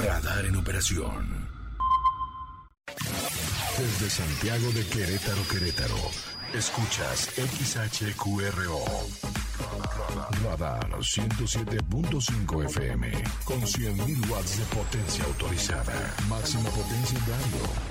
[0.04, 1.48] Radar en operación.
[3.78, 5.98] Desde Santiago de Querétaro, Querétaro.
[6.56, 8.84] Escuchas XHQRO.
[10.44, 13.12] Radar 107.5 FM
[13.46, 16.16] con 100.000 watts de potencia autorizada.
[16.28, 17.91] Máxima potencia en radio.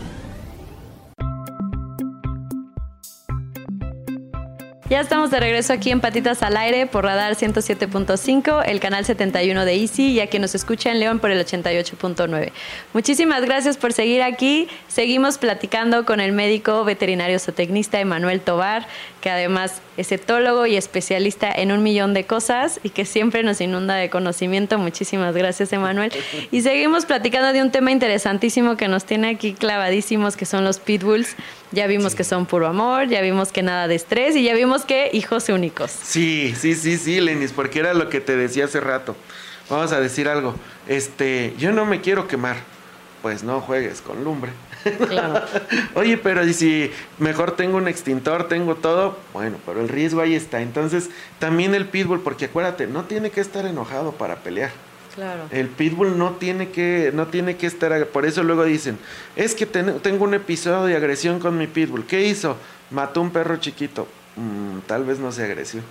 [4.91, 9.63] Ya estamos de regreso aquí en Patitas al Aire por Radar 107.5, el canal 71
[9.63, 12.51] de Easy y a quien nos escucha en León por el 88.9.
[12.91, 14.67] Muchísimas gracias por seguir aquí.
[14.89, 18.85] Seguimos platicando con el médico veterinario zootecnista Emanuel Tobar,
[19.21, 23.61] que además es etólogo y especialista en un millón de cosas y que siempre nos
[23.61, 24.77] inunda de conocimiento.
[24.77, 26.11] Muchísimas gracias, Emanuel.
[26.51, 30.79] Y seguimos platicando de un tema interesantísimo que nos tiene aquí clavadísimos, que son los
[30.79, 31.35] pitbulls.
[31.71, 34.83] Ya vimos que son puro amor, ya vimos que nada de estrés y ya vimos
[34.83, 35.91] que hijos únicos.
[35.91, 39.15] Sí, sí, sí, sí, Lenis, porque era lo que te decía hace rato.
[39.69, 40.55] Vamos a decir algo.
[40.87, 42.57] Este, yo no me quiero quemar.
[43.21, 44.51] Pues no juegues con lumbre.
[45.07, 45.45] Claro.
[45.95, 49.17] Oye, pero ¿y si mejor tengo un extintor, tengo todo?
[49.33, 50.61] Bueno, pero el riesgo ahí está.
[50.61, 54.71] Entonces, también el pitbull, porque acuérdate, no tiene que estar enojado para pelear.
[55.15, 55.43] Claro.
[55.51, 58.97] El pitbull no tiene que no tiene que estar por eso luego dicen,
[59.35, 62.05] es que ten- tengo un episodio de agresión con mi pitbull.
[62.05, 62.55] ¿Qué hizo?
[62.91, 64.07] Mató un perro chiquito.
[64.37, 65.83] Mm, tal vez no sea agresión.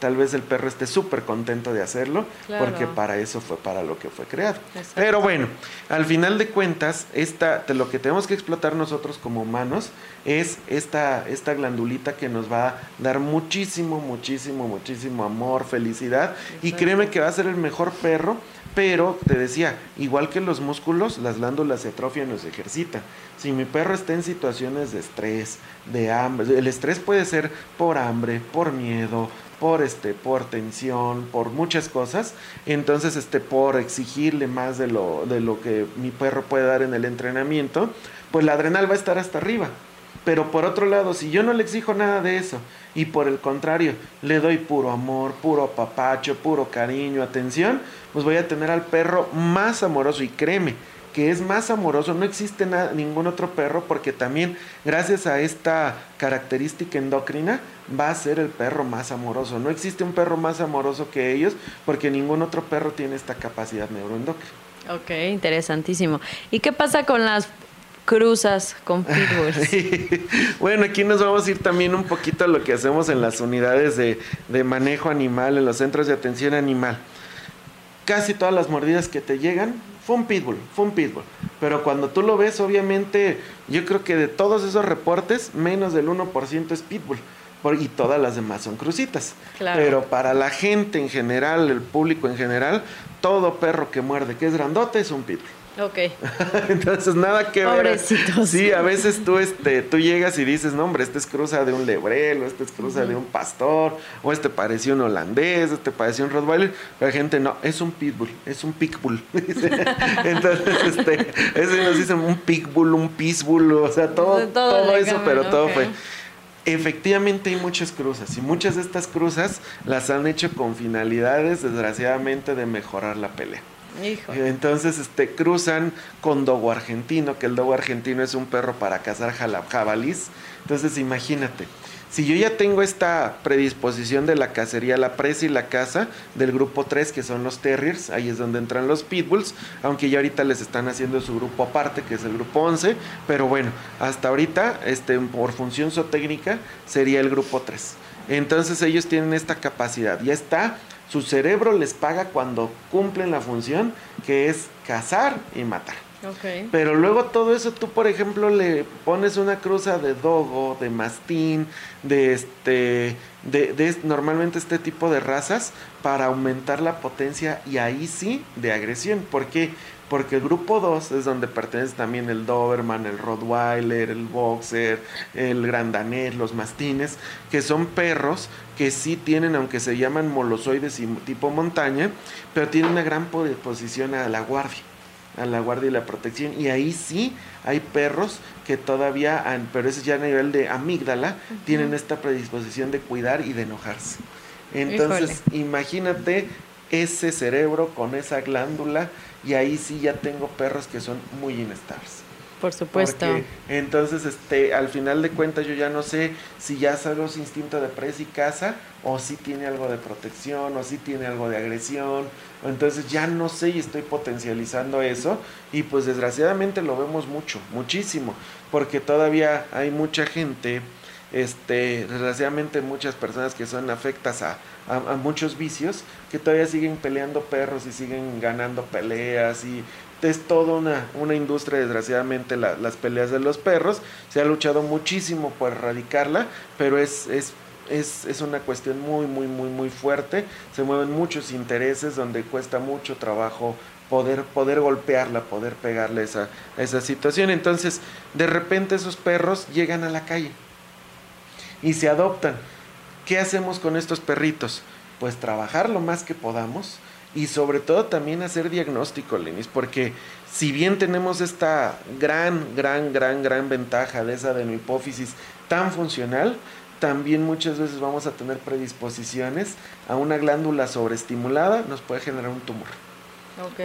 [0.00, 2.64] Tal vez el perro esté súper contento de hacerlo, Claro.
[2.64, 4.56] porque para eso fue para lo que fue creado.
[4.74, 4.92] Exacto.
[4.96, 5.46] Pero bueno,
[5.88, 9.90] al final de cuentas, esta, lo que tenemos que explotar nosotros como humanos
[10.24, 16.34] es esta, esta glandulita que nos va a dar muchísimo, muchísimo, muchísimo amor, felicidad.
[16.62, 18.36] Y créeme que va a ser el mejor perro,
[18.74, 23.02] pero te decía, igual que los músculos, las glándulas se atrofian o se ejercitan.
[23.36, 25.58] Si mi perro está en situaciones de estrés,
[25.92, 29.28] de hambre, el estrés puede ser por hambre, por miedo,
[29.58, 35.40] por este por tensión, por muchas cosas, entonces este por exigirle más de lo de
[35.40, 37.90] lo que mi perro puede dar en el entrenamiento,
[38.30, 39.68] pues la adrenal va a estar hasta arriba.
[40.24, 42.58] Pero por otro lado, si yo no le exijo nada de eso
[42.94, 47.80] y por el contrario le doy puro amor, puro apapacho, puro cariño, atención,
[48.12, 50.74] pues voy a tener al perro más amoroso y créeme
[51.12, 56.98] que es más amoroso, no existe ningún otro perro porque también gracias a esta característica
[56.98, 57.60] endocrina
[57.98, 59.58] va a ser el perro más amoroso.
[59.58, 63.90] No existe un perro más amoroso que ellos porque ningún otro perro tiene esta capacidad
[63.90, 64.50] neuroendocrina.
[64.88, 66.20] Ok, interesantísimo.
[66.50, 67.48] ¿Y qué pasa con las
[68.10, 69.70] cruzas con pitbulls?
[70.58, 73.40] bueno, aquí nos vamos a ir también un poquito a lo que hacemos en las
[73.40, 74.18] unidades de,
[74.48, 76.98] de manejo animal, en los centros de atención animal.
[78.06, 81.22] Casi todas las mordidas que te llegan fue un pitbull, fue un pitbull.
[81.60, 86.08] Pero cuando tú lo ves, obviamente, yo creo que de todos esos reportes, menos del
[86.08, 87.18] 1% es pitbull.
[87.62, 89.34] Por- y todas las demás son crucitas.
[89.56, 89.80] Claro.
[89.80, 92.82] Pero para la gente en general, el público en general,
[93.20, 95.59] todo perro que muerde, que es grandote, es un pitbull.
[95.78, 95.98] Ok.
[96.68, 97.76] Entonces nada que ver.
[97.76, 98.48] Pobrecitos.
[98.48, 101.72] Sí, a veces tú este tú llegas y dices, "No, hombre, este es cruza de
[101.72, 105.90] un lebrel, o este es cruza de un pastor, o este pareció un holandés, este
[105.90, 109.22] pareció un rottweiler." La gente no, es un pitbull, es un pitbull.
[109.32, 115.44] Entonces, este, eso nos dicen un pitbull, un pitbull, o sea, todo todo eso, pero
[115.46, 115.88] todo fue
[116.66, 122.54] Efectivamente hay muchas cruzas y muchas de estas cruzas las han hecho con finalidades desgraciadamente
[122.54, 123.62] de mejorar la pelea.
[124.34, 129.32] Entonces, este, cruzan con dogo argentino, que el dogo argentino es un perro para cazar
[129.32, 130.28] jabalís.
[130.62, 131.66] Entonces, imagínate,
[132.10, 136.50] si yo ya tengo esta predisposición de la cacería, la presa y la caza del
[136.50, 140.42] grupo 3, que son los terriers, ahí es donde entran los pitbulls, aunque ya ahorita
[140.42, 142.96] les están haciendo su grupo aparte, que es el grupo 11,
[143.28, 147.94] pero bueno, hasta ahorita, este, por función zootécnica, sería el grupo 3.
[148.28, 150.78] Entonces ellos tienen esta capacidad, ya está,
[151.10, 153.92] su cerebro les paga cuando cumplen la función
[154.24, 155.96] que es cazar y matar.
[156.22, 156.68] Ok.
[156.70, 161.66] Pero luego todo eso tú, por ejemplo, le pones una cruza de dogo, de mastín,
[162.02, 168.06] de este, de, de normalmente este tipo de razas para aumentar la potencia y ahí
[168.06, 169.20] sí de agresión.
[169.30, 169.70] ¿Por qué?
[170.10, 175.00] Porque el grupo 2 es donde pertenece también el Doberman, el Rottweiler, el Boxer,
[175.34, 177.16] el Gran Danés, los mastines,
[177.50, 182.10] que son perros que sí tienen, aunque se llaman molosoides y tipo montaña,
[182.52, 184.82] pero tienen una gran posición a la guardia
[185.38, 186.60] a la guardia y la protección.
[186.60, 187.32] Y ahí sí
[187.64, 192.90] hay perros que todavía, han- pero eso ya a nivel de amígdala, tienen esta predisposición
[192.90, 194.18] de cuidar y de enojarse.
[194.74, 196.48] Entonces, imagínate
[196.90, 199.08] ese cerebro con esa glándula
[199.44, 202.22] y ahí sí ya tengo perros que son muy inestables.
[202.60, 203.26] Por supuesto.
[203.68, 207.80] entonces, este, al final de cuentas, yo ya no sé si ya salió su instinto
[207.80, 211.56] de presa y caza, o si tiene algo de protección, o si tiene algo de
[211.56, 212.26] agresión.
[212.62, 215.38] Entonces ya no sé y estoy potencializando eso.
[215.72, 218.34] Y pues desgraciadamente lo vemos mucho, muchísimo.
[218.70, 220.82] Porque todavía hay mucha gente,
[221.32, 224.58] este, desgraciadamente muchas personas que son afectas a,
[225.22, 229.84] muchos vicios, que todavía siguen peleando perros y siguen ganando peleas y
[230.22, 234.02] es toda una, industria, desgraciadamente, las peleas de los perros.
[234.30, 237.52] Se ha luchado muchísimo por erradicarla, pero es, es,
[237.88, 240.44] es, es, una cuestión muy, muy, muy, muy fuerte.
[240.74, 243.76] Se mueven muchos intereses donde cuesta mucho trabajo
[244.10, 247.48] poder, poder golpearla, poder pegarle esa, esa situación.
[247.48, 248.00] Entonces,
[248.34, 250.50] de repente esos perros llegan a la calle
[251.82, 252.56] y se adoptan.
[253.26, 254.82] ¿Qué hacemos con estos perritos?
[255.18, 256.98] Pues trabajar lo más que podamos
[257.34, 260.12] y sobre todo también hacer diagnóstico, Lenis, porque
[260.50, 265.34] si bien tenemos esta gran, gran, gran, gran ventaja de esa de hipófisis
[265.68, 266.56] tan funcional,
[266.98, 269.74] también muchas veces vamos a tener predisposiciones
[270.08, 272.88] a una glándula sobreestimulada, nos puede generar un tumor.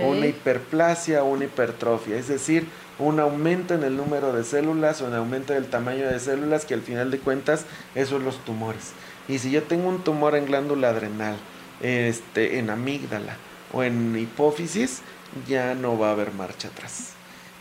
[0.04, 5.08] Una hiperplasia o una hipertrofia, es decir, un aumento en el número de células o
[5.08, 8.92] un aumento del tamaño de células que al final de cuentas esos son los tumores.
[9.28, 11.36] Y si yo tengo un tumor en glándula adrenal,
[11.82, 13.38] este, en amígdala
[13.74, 15.02] o en hipófisis,
[15.48, 17.12] ya no va a haber marcha atrás.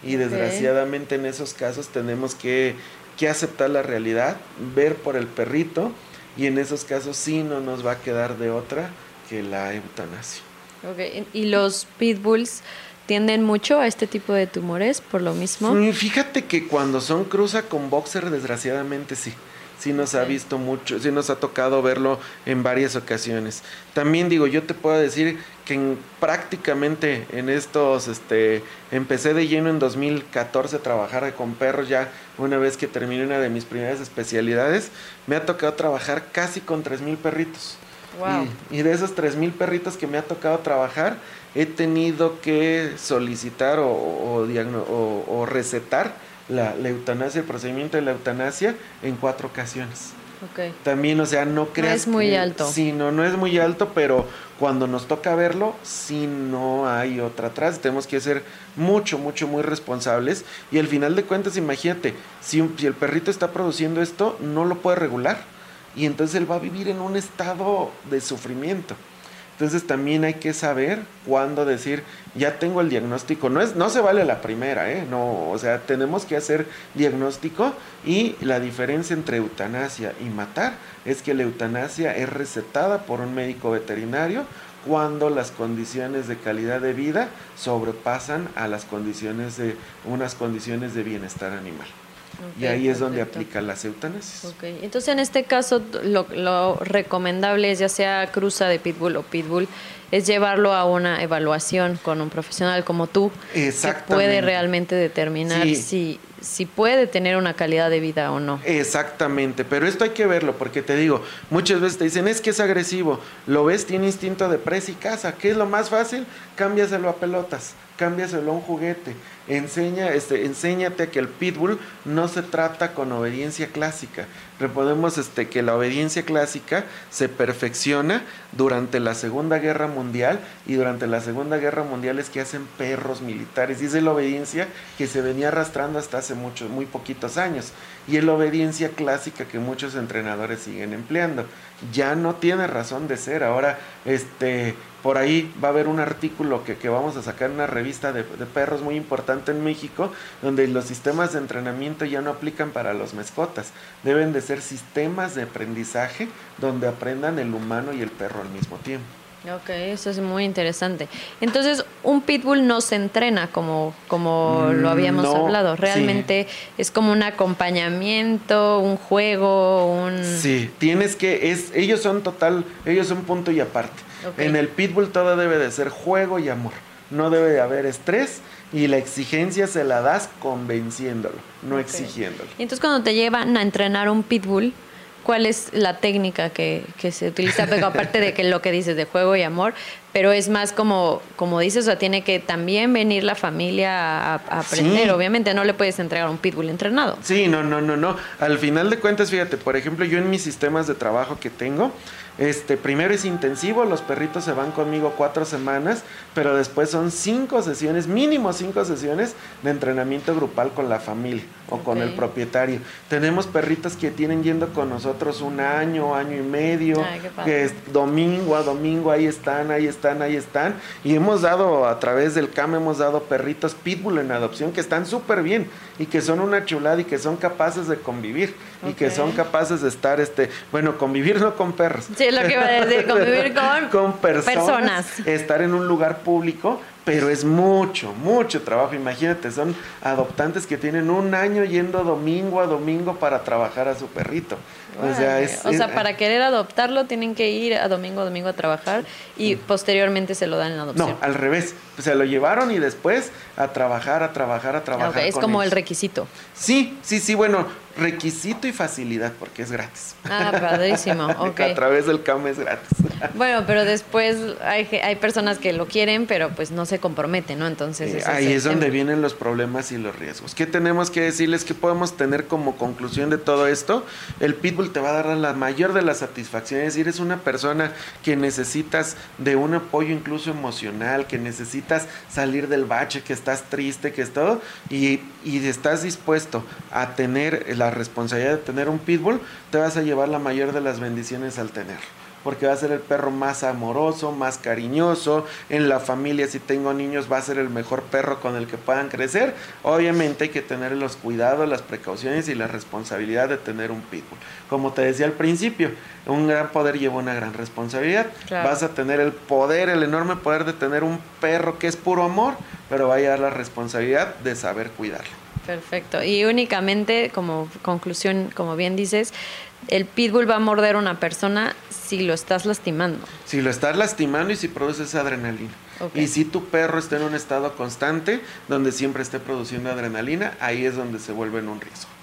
[0.02, 2.76] Y desgraciadamente en esos casos tenemos que,
[3.16, 4.36] que aceptar la realidad,
[4.74, 5.92] ver por el perrito
[6.36, 8.90] y en esos casos sí no nos va a quedar de otra
[9.28, 10.42] que la eutanasia.
[10.92, 11.26] Okay.
[11.32, 12.62] ¿Y los pitbulls
[13.06, 15.74] tienden mucho a este tipo de tumores por lo mismo?
[15.74, 19.32] Mm, fíjate que cuando son cruza con boxer, desgraciadamente sí
[19.78, 23.62] sí nos ha visto mucho, sí nos ha tocado verlo en varias ocasiones.
[23.92, 29.70] También digo, yo te puedo decir que en, prácticamente en estos, este, empecé de lleno
[29.70, 34.00] en 2014 a trabajar con perros ya una vez que terminé una de mis primeras
[34.00, 34.90] especialidades,
[35.26, 37.76] me ha tocado trabajar casi con 3.000 perritos.
[38.18, 38.46] Wow.
[38.70, 41.16] Y, de esos 3.000 perritos que me ha tocado trabajar,
[41.54, 46.14] he tenido que solicitar o, o, o recetar
[46.48, 50.12] la, eutanasia, el procedimiento de la eutanasia en cuatro ocasiones.
[50.52, 50.74] Okay.
[50.82, 51.90] También, o sea, no creas.
[51.90, 52.70] No es muy alto.
[52.70, 54.26] Sí, no, no es muy alto, pero
[54.58, 57.78] cuando nos toca verlo, sí no hay otra atrás.
[57.78, 58.42] Tenemos que ser
[58.76, 60.44] mucho, mucho, muy responsables.
[60.70, 64.82] Y al final de cuentas, imagínate, si, si el perrito está produciendo esto, no lo
[64.82, 65.38] puede regular.
[65.96, 68.94] Y entonces él va a vivir en un estado de sufrimiento.
[69.54, 72.02] Entonces también hay que saber cuándo decir,
[72.34, 73.50] ya tengo el diagnóstico.
[73.50, 75.06] No, es, no se vale la primera, ¿eh?
[75.08, 77.72] No, o sea, tenemos que hacer diagnóstico
[78.04, 83.32] y la diferencia entre eutanasia y matar es que la eutanasia es recetada por un
[83.32, 84.44] médico veterinario
[84.84, 91.04] cuando las condiciones de calidad de vida sobrepasan a las condiciones de unas condiciones de
[91.04, 91.86] bienestar animal
[92.60, 94.78] y ahí es donde aplica las eutanasia Okay.
[94.82, 99.68] Entonces, en este caso, lo, recomendable es, ya sea cruza de pitbull o pitbull,
[100.10, 103.72] es llevarlo a una evaluación con un profesional como tú, que
[104.06, 108.60] puede realmente determinar si, si puede tener una calidad de vida o no.
[108.64, 112.50] Exactamente, pero esto hay que verlo, porque te digo, muchas veces te dicen, es que
[112.50, 116.26] es agresivo, lo ves, tiene instinto de presa y caza, ¿qué es lo más fácil?
[116.56, 119.14] Cámbiaselo a pelotas, cámbiaselo a un juguete
[119.48, 124.26] enseña, este, enséñate que el pitbull no se trata con obediencia clásica.
[124.60, 131.08] Recordemos este, que la obediencia clásica se perfecciona durante la Segunda Guerra Mundial y durante
[131.08, 135.22] la Segunda Guerra Mundial es que hacen perros militares y es la obediencia que se
[135.22, 137.72] venía arrastrando hasta hace muchos, muy poquitos años
[138.06, 141.46] y es la obediencia clásica que muchos entrenadores siguen empleando.
[141.92, 143.42] Ya no tiene razón de ser.
[143.42, 147.66] Ahora, este, por ahí va a haber un artículo que, vamos a sacar en una
[147.66, 152.30] revista de, de, perros muy importante en México, donde los sistemas de entrenamiento ya no
[152.30, 153.74] aplican para los mascotas.
[154.02, 158.78] Deben de ser sistemas de aprendizaje donde aprendan el humano y el perro al mismo
[158.78, 159.23] tiempo.
[159.44, 161.06] Ok, eso es muy interesante.
[161.40, 165.76] Entonces, un pitbull no se entrena como, como lo habíamos hablado.
[165.76, 166.46] Realmente
[166.78, 170.24] es como un acompañamiento, un juego, un...
[170.24, 171.50] Sí, tienes que...
[171.50, 172.64] es Ellos son total...
[172.86, 174.02] Ellos son punto y aparte.
[174.38, 176.72] En el pitbull todo debe de ser juego y amor.
[177.10, 178.40] No debe de haber estrés
[178.72, 182.48] y la exigencia se la das convenciéndolo, no exigiéndolo.
[182.58, 184.72] Entonces, cuando te llevan a entrenar un pitbull,
[185.24, 187.66] ¿Cuál es la técnica que, se utiliza?
[187.66, 189.74] Pero aparte de que lo que dices de juego y amor,
[190.12, 194.34] pero es más como, como dices, o sea, tiene que también venir la familia a,
[194.34, 195.04] a aprender.
[195.04, 195.10] Sí.
[195.10, 197.18] Obviamente no le puedes entregar un pitbull entrenado.
[197.22, 198.16] Sí, no, no, no, no.
[198.38, 201.90] Al final de cuentas, fíjate, por ejemplo, yo en mis sistemas de trabajo que tengo,
[202.36, 206.02] este, primero es intensivo, los perritos se van conmigo cuatro semanas,
[206.34, 211.78] pero después son cinco sesiones, mínimo cinco sesiones de entrenamiento grupal con la familia o
[211.78, 212.80] con el propietario.
[213.08, 217.72] Tenemos perritos que tienen yendo con nosotros un año, año y medio, Ay, que es
[217.92, 220.74] domingo a domingo, ahí están, ahí están, ahí están.
[221.04, 225.06] Y hemos dado, a través del CAM, hemos dado perritos pitbull en adopción que están
[225.06, 225.68] súper bien
[225.98, 228.54] y que son una chulada y que son capaces de convivir
[228.88, 232.06] y que son capaces de estar, este, bueno, convivir no con perros.
[232.16, 235.18] Sí, es lo que iba a decir, convivir con, con personas, personas.
[235.26, 238.94] estar en un lugar público, pero es mucho, mucho trabajo.
[238.94, 244.06] Imagínate, son adoptantes que tienen un año yendo domingo a domingo para trabajar a su
[244.06, 244.56] perrito.
[245.02, 245.44] O sea, Órale.
[245.44, 248.52] es, O sea, es- para querer adoptarlo tienen que ir a domingo a domingo a
[248.52, 249.04] trabajar
[249.36, 251.10] y posteriormente se lo dan en adopción.
[251.10, 251.74] No, al revés.
[252.00, 255.10] Se lo llevaron y después a trabajar, a trabajar, a trabajar.
[255.10, 256.26] ok, Es con como el requisito.
[256.54, 257.66] Sí, sí, sí, bueno,
[257.96, 260.14] requisito y facilidad porque es gratis.
[260.24, 261.60] Ah, padrísimo, ok.
[261.60, 262.88] A través del CAM es gratis.
[263.34, 267.66] Bueno, pero después hay, hay personas que lo quieren, pero pues no se comprometen, ¿no?
[267.66, 270.54] Entonces Eh, ahí es donde vienen los problemas y los riesgos.
[270.54, 271.64] ¿Qué tenemos que decirles?
[271.64, 274.04] ¿Qué podemos tener como conclusión de todo esto?
[274.40, 276.88] El pitbull te va a dar la mayor de las satisfacciones.
[276.88, 277.92] Es decir, es una persona
[278.22, 284.12] que necesitas de un apoyo incluso emocional, que necesitas salir del bache, que estás triste,
[284.12, 289.40] que es todo, y, y estás dispuesto a tener la responsabilidad de tener un pitbull,
[289.70, 292.92] te vas a llevar la mayor de las bendiciones al tenerlo porque va a ser
[292.92, 295.46] el perro más amoroso, más cariñoso.
[295.70, 298.76] En la familia, si tengo niños, va a ser el mejor perro con el que
[298.76, 299.54] puedan crecer.
[299.82, 304.38] Obviamente hay que tener los cuidados, las precauciones y la responsabilidad de tener un pitbull.
[304.68, 305.90] Como te decía al principio,
[306.26, 308.26] un gran poder lleva una gran responsabilidad.
[308.46, 308.68] Claro.
[308.68, 312.24] Vas a tener el poder, el enorme poder de tener un perro que es puro
[312.24, 312.54] amor,
[312.90, 315.43] pero va a llevar la responsabilidad de saber cuidarlo.
[315.66, 316.22] Perfecto.
[316.22, 319.32] Y únicamente, como conclusión, como bien dices,
[319.88, 323.24] el pitbull va a morder a una persona si lo estás lastimando.
[323.44, 325.72] Si lo estás lastimando y si produces adrenalina.
[326.14, 330.84] Y si tu perro está en un estado constante donde siempre esté produciendo adrenalina, ahí
[330.84, 332.13] es donde se vuelve en un riesgo.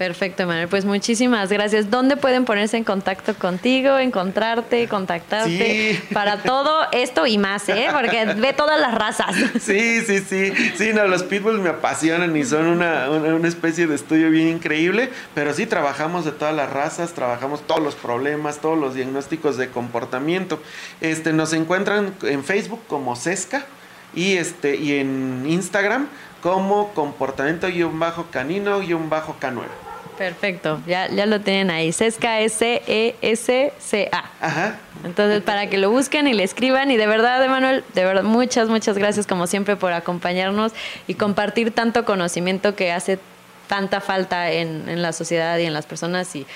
[0.00, 0.66] Perfecto, Manuel.
[0.66, 1.90] Pues muchísimas gracias.
[1.90, 5.92] ¿Dónde pueden ponerse en contacto contigo, encontrarte, contactarte?
[5.92, 6.00] Sí.
[6.14, 7.88] Para todo esto y más, ¿eh?
[7.92, 9.36] Porque ve todas las razas.
[9.60, 10.54] Sí, sí, sí.
[10.78, 14.48] Sí, no, los pitbulls me apasionan y son una, una, una especie de estudio bien
[14.48, 15.10] increíble.
[15.34, 19.68] Pero sí, trabajamos de todas las razas, trabajamos todos los problemas, todos los diagnósticos de
[19.68, 20.62] comportamiento.
[21.02, 23.66] Este, nos encuentran en Facebook como Sesca
[24.14, 26.08] y, este, y en Instagram
[26.40, 29.89] como comportamiento-canino-K9.
[30.20, 31.92] Perfecto, ya, ya lo tienen ahí.
[31.92, 34.24] Sesca S-E-S-C-A.
[34.38, 34.78] Ajá.
[35.02, 36.90] Entonces, para que lo busquen y le escriban.
[36.90, 40.72] Y de verdad, Emanuel, de verdad, muchas, muchas gracias como siempre por acompañarnos
[41.06, 43.18] y compartir tanto conocimiento que hace
[43.66, 46.36] tanta falta en, en la sociedad y en las personas.
[46.36, 46.46] Y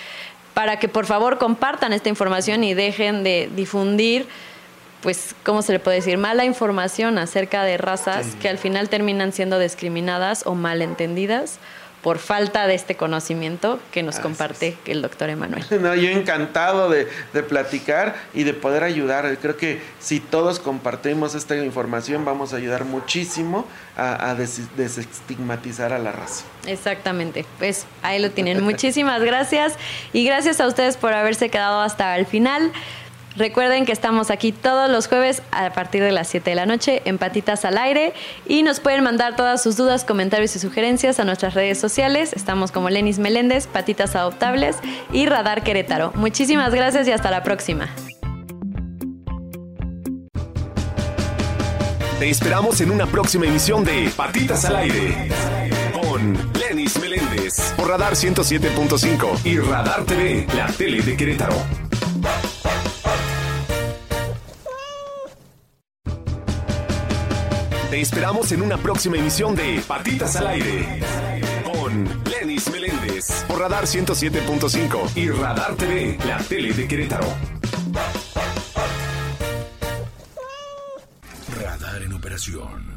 [0.52, 4.26] para que por favor compartan esta información y dejen de difundir,
[5.04, 6.18] pues, ¿cómo se le puede decir?
[6.18, 8.38] Mala información acerca de razas Sí.
[8.40, 11.58] que al final terminan siendo discriminadas o malentendidas
[12.02, 15.64] por falta de este conocimiento que nos Así comparte el doctor Emanuel.
[15.80, 19.38] No, yo encantado de, de platicar y de poder ayudar.
[19.38, 25.92] Creo que si todos compartimos esta información vamos a ayudar muchísimo a, a des- desestigmatizar
[25.94, 26.44] a la raza.
[26.66, 28.62] Exactamente, pues ahí lo tienen.
[28.62, 29.74] Muchísimas gracias
[30.12, 32.70] y gracias a ustedes por haberse quedado hasta el final.
[33.36, 37.02] Recuerden que estamos aquí todos los jueves a partir de las 7 de la noche
[37.04, 38.12] en Patitas al Aire
[38.46, 42.32] y nos pueden mandar todas sus dudas, comentarios y sugerencias a nuestras redes sociales.
[42.32, 44.76] Estamos como Lenis Meléndez, Patitas Adoptables
[45.12, 46.12] y Radar Querétaro.
[46.14, 47.88] Muchísimas gracias y hasta la próxima.
[52.20, 55.28] Te esperamos en una próxima emisión de Patitas al Aire
[55.92, 61.83] con Lenis Meléndez por Radar 107.5 y Radar TV, la tele de Querétaro.
[67.94, 71.00] Te esperamos en una próxima emisión de Patitas al Aire
[71.62, 77.28] con Lenis Meléndez por Radar 107.5 y Radar TV, la tele de Querétaro.
[81.56, 82.93] Radar en operación.